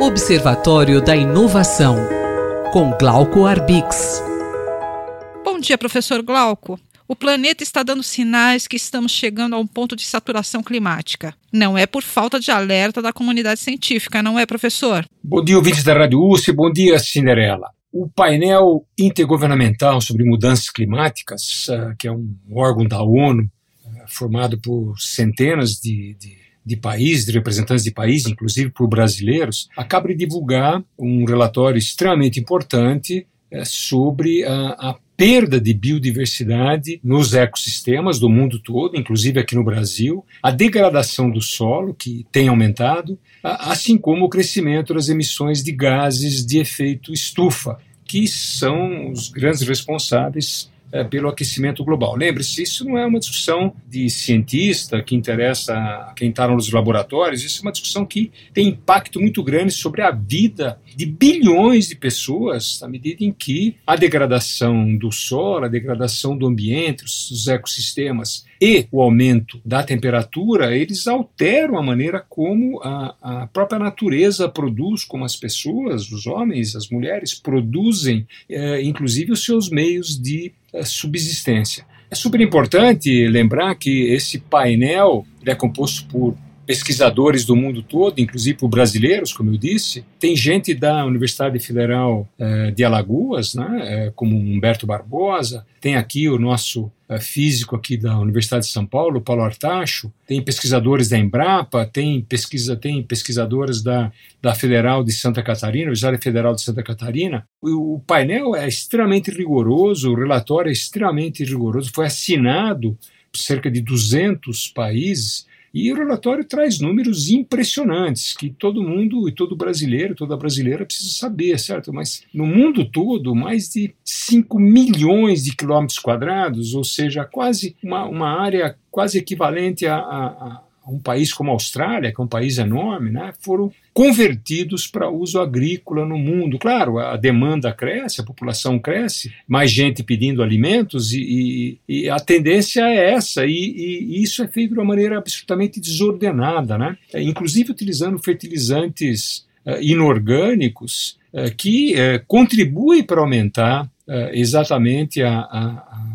Observatório 0.00 1.02
da 1.02 1.16
Inovação, 1.16 1.96
com 2.72 2.96
Glauco 2.96 3.46
Arbix. 3.46 4.22
Bom 5.44 5.58
dia, 5.58 5.76
professor 5.76 6.22
Glauco. 6.22 6.78
O 7.08 7.16
planeta 7.16 7.64
está 7.64 7.82
dando 7.82 8.04
sinais 8.04 8.68
que 8.68 8.76
estamos 8.76 9.10
chegando 9.10 9.56
a 9.56 9.58
um 9.58 9.66
ponto 9.66 9.96
de 9.96 10.04
saturação 10.04 10.62
climática. 10.62 11.34
Não 11.52 11.76
é 11.76 11.84
por 11.84 12.04
falta 12.04 12.38
de 12.38 12.48
alerta 12.48 13.02
da 13.02 13.12
comunidade 13.12 13.58
científica, 13.58 14.22
não 14.22 14.38
é, 14.38 14.46
professor? 14.46 15.04
Bom 15.22 15.42
dia, 15.42 15.56
ouvintes 15.56 15.82
da 15.82 15.94
Rádio 15.94 16.20
USP. 16.30 16.52
Bom 16.52 16.70
dia, 16.70 16.96
Cinderela. 17.00 17.68
O 17.92 18.08
painel 18.08 18.86
intergovernamental 18.96 20.00
sobre 20.00 20.22
mudanças 20.24 20.70
climáticas, 20.70 21.66
eh, 21.70 21.94
que 21.98 22.06
é 22.06 22.12
um 22.12 22.36
órgão 22.52 22.86
da 22.86 23.02
ONU, 23.02 23.42
eh, 23.84 24.04
formado 24.06 24.60
por 24.60 24.94
centenas 25.00 25.72
de, 25.72 26.14
de 26.20 26.47
de 26.68 26.76
países, 26.76 27.24
de 27.24 27.32
representantes 27.32 27.84
de 27.84 27.90
países, 27.90 28.28
inclusive 28.28 28.70
por 28.70 28.86
brasileiros, 28.86 29.68
acaba 29.76 30.08
de 30.08 30.14
divulgar 30.14 30.84
um 30.98 31.24
relatório 31.24 31.78
extremamente 31.78 32.38
importante 32.38 33.26
é, 33.50 33.64
sobre 33.64 34.44
a, 34.44 34.90
a 34.90 34.96
perda 35.16 35.60
de 35.60 35.74
biodiversidade 35.74 37.00
nos 37.02 37.34
ecossistemas 37.34 38.20
do 38.20 38.28
mundo 38.28 38.60
todo, 38.60 38.96
inclusive 38.96 39.40
aqui 39.40 39.56
no 39.56 39.64
Brasil, 39.64 40.24
a 40.40 40.52
degradação 40.52 41.28
do 41.28 41.40
solo, 41.40 41.92
que 41.92 42.24
tem 42.30 42.46
aumentado, 42.46 43.18
assim 43.42 43.98
como 43.98 44.26
o 44.26 44.28
crescimento 44.28 44.94
das 44.94 45.08
emissões 45.08 45.64
de 45.64 45.72
gases 45.72 46.46
de 46.46 46.58
efeito 46.58 47.12
estufa, 47.12 47.78
que 48.04 48.28
são 48.28 49.10
os 49.10 49.28
grandes 49.28 49.62
responsáveis 49.62 50.70
é, 50.92 51.04
pelo 51.04 51.28
aquecimento 51.28 51.84
global. 51.84 52.16
Lembre-se, 52.16 52.62
isso 52.62 52.84
não 52.84 52.96
é 52.96 53.06
uma 53.06 53.18
discussão 53.18 53.74
de 53.86 54.08
cientista 54.08 55.02
que 55.02 55.14
interessa 55.14 56.12
quem 56.16 56.30
está 56.30 56.48
nos 56.48 56.70
laboratórios, 56.72 57.44
isso 57.44 57.60
é 57.60 57.62
uma 57.62 57.72
discussão 57.72 58.04
que 58.06 58.30
tem 58.52 58.68
impacto 58.68 59.20
muito 59.20 59.42
grande 59.42 59.72
sobre 59.72 60.02
a 60.02 60.10
vida 60.10 60.80
de 60.96 61.06
bilhões 61.06 61.88
de 61.88 61.96
pessoas, 61.96 62.82
à 62.82 62.88
medida 62.88 63.24
em 63.24 63.32
que 63.32 63.76
a 63.86 63.96
degradação 63.96 64.96
do 64.96 65.12
solo, 65.12 65.64
a 65.64 65.68
degradação 65.68 66.36
do 66.36 66.46
ambiente, 66.46 67.04
os 67.04 67.46
ecossistemas 67.46 68.47
e 68.60 68.86
o 68.90 69.00
aumento 69.00 69.60
da 69.64 69.82
temperatura, 69.82 70.76
eles 70.76 71.06
alteram 71.06 71.78
a 71.78 71.82
maneira 71.82 72.24
como 72.28 72.80
a, 72.82 73.14
a 73.20 73.46
própria 73.46 73.78
natureza 73.78 74.48
produz, 74.48 75.04
como 75.04 75.24
as 75.24 75.36
pessoas, 75.36 76.10
os 76.10 76.26
homens, 76.26 76.74
as 76.74 76.88
mulheres 76.88 77.34
produzem, 77.34 78.26
é, 78.48 78.82
inclusive 78.82 79.32
os 79.32 79.44
seus 79.44 79.70
meios 79.70 80.20
de 80.20 80.52
é, 80.72 80.84
subsistência. 80.84 81.86
É 82.10 82.14
super 82.14 82.40
importante 82.40 83.26
lembrar 83.28 83.74
que 83.74 84.06
esse 84.12 84.38
painel 84.38 85.26
é 85.44 85.54
composto 85.54 86.06
por 86.08 86.36
pesquisadores 86.68 87.46
do 87.46 87.56
mundo 87.56 87.82
todo, 87.82 88.18
inclusive 88.18 88.58
brasileiros, 88.68 89.32
como 89.32 89.50
eu 89.50 89.56
disse. 89.56 90.04
Tem 90.20 90.36
gente 90.36 90.74
da 90.74 91.02
Universidade 91.06 91.58
Federal 91.58 92.28
eh, 92.38 92.70
de 92.72 92.84
Alagoas, 92.84 93.54
né, 93.54 93.80
eh, 93.84 94.12
como 94.14 94.36
Humberto 94.36 94.86
Barbosa. 94.86 95.64
Tem 95.80 95.96
aqui 95.96 96.28
o 96.28 96.38
nosso 96.38 96.92
eh, 97.08 97.18
físico 97.18 97.74
aqui 97.74 97.96
da 97.96 98.18
Universidade 98.18 98.66
de 98.66 98.70
São 98.70 98.84
Paulo, 98.84 99.22
Paulo 99.22 99.44
Artacho. 99.44 100.12
Tem 100.26 100.42
pesquisadores 100.42 101.08
da 101.08 101.16
Embrapa, 101.16 101.86
tem 101.86 102.20
pesquisa, 102.20 102.76
tem 102.76 103.02
pesquisadores 103.02 103.82
da, 103.82 104.12
da 104.42 104.54
Federal 104.54 105.02
de 105.02 105.12
Santa 105.12 105.42
Catarina, 105.42 105.84
Universidade 105.84 106.22
Federal 106.22 106.54
de 106.54 106.60
Santa 106.60 106.82
Catarina. 106.82 107.48
O, 107.62 107.94
o 107.94 108.00
painel 108.00 108.54
é 108.54 108.68
extremamente 108.68 109.30
rigoroso, 109.30 110.12
o 110.12 110.14
relatório 110.14 110.68
é 110.68 110.72
extremamente 110.72 111.42
rigoroso. 111.42 111.90
Foi 111.94 112.04
assinado 112.04 112.94
cerca 113.34 113.70
de 113.70 113.80
200 113.80 114.68
países 114.68 115.47
e 115.72 115.92
o 115.92 115.96
relatório 115.96 116.44
traz 116.44 116.80
números 116.80 117.30
impressionantes 117.30 118.34
que 118.34 118.50
todo 118.50 118.82
mundo 118.82 119.28
e 119.28 119.32
todo 119.32 119.56
brasileiro, 119.56 120.14
toda 120.14 120.36
brasileira 120.36 120.84
precisa 120.84 121.10
saber, 121.10 121.58
certo? 121.58 121.92
Mas 121.92 122.22
no 122.32 122.46
mundo 122.46 122.84
todo, 122.84 123.34
mais 123.34 123.68
de 123.68 123.94
5 124.04 124.58
milhões 124.58 125.44
de 125.44 125.54
quilômetros 125.54 125.98
quadrados, 125.98 126.74
ou 126.74 126.84
seja, 126.84 127.24
quase 127.24 127.76
uma, 127.82 128.04
uma 128.06 128.40
área 128.40 128.76
quase 128.90 129.18
equivalente 129.18 129.86
a, 129.86 129.96
a, 129.96 130.26
a 130.26 130.62
um 130.88 130.98
país 130.98 131.32
como 131.32 131.50
a 131.50 131.54
Austrália, 131.54 132.12
que 132.12 132.20
é 132.20 132.24
um 132.24 132.28
país 132.28 132.58
enorme, 132.58 133.10
né, 133.10 133.32
foram 133.40 133.72
convertidos 133.92 134.86
para 134.86 135.10
uso 135.10 135.40
agrícola 135.40 136.06
no 136.06 136.16
mundo. 136.16 136.58
Claro, 136.58 136.98
a 136.98 137.16
demanda 137.16 137.72
cresce, 137.72 138.20
a 138.20 138.24
população 138.24 138.78
cresce, 138.78 139.32
mais 139.46 139.70
gente 139.70 140.04
pedindo 140.04 140.42
alimentos 140.42 141.12
e, 141.12 141.78
e, 141.88 142.04
e 142.04 142.08
a 142.08 142.20
tendência 142.20 142.82
é 142.82 143.10
essa. 143.12 143.44
E, 143.44 143.50
e, 143.50 144.22
isso 144.22 144.42
é 144.42 144.46
feito 144.46 144.74
de 144.74 144.78
uma 144.78 144.86
maneira 144.86 145.18
absolutamente 145.18 145.80
desordenada, 145.80 146.78
né? 146.78 146.96
É, 147.12 147.20
inclusive 147.20 147.72
utilizando 147.72 148.18
fertilizantes 148.18 149.46
uh, 149.66 149.82
inorgânicos 149.82 151.18
uh, 151.32 151.52
que 151.56 151.94
uh, 151.94 152.22
contribuem 152.26 153.02
para 153.02 153.20
aumentar 153.20 153.90
exatamente 154.32 155.22
a, 155.22 155.40
a 155.40 156.07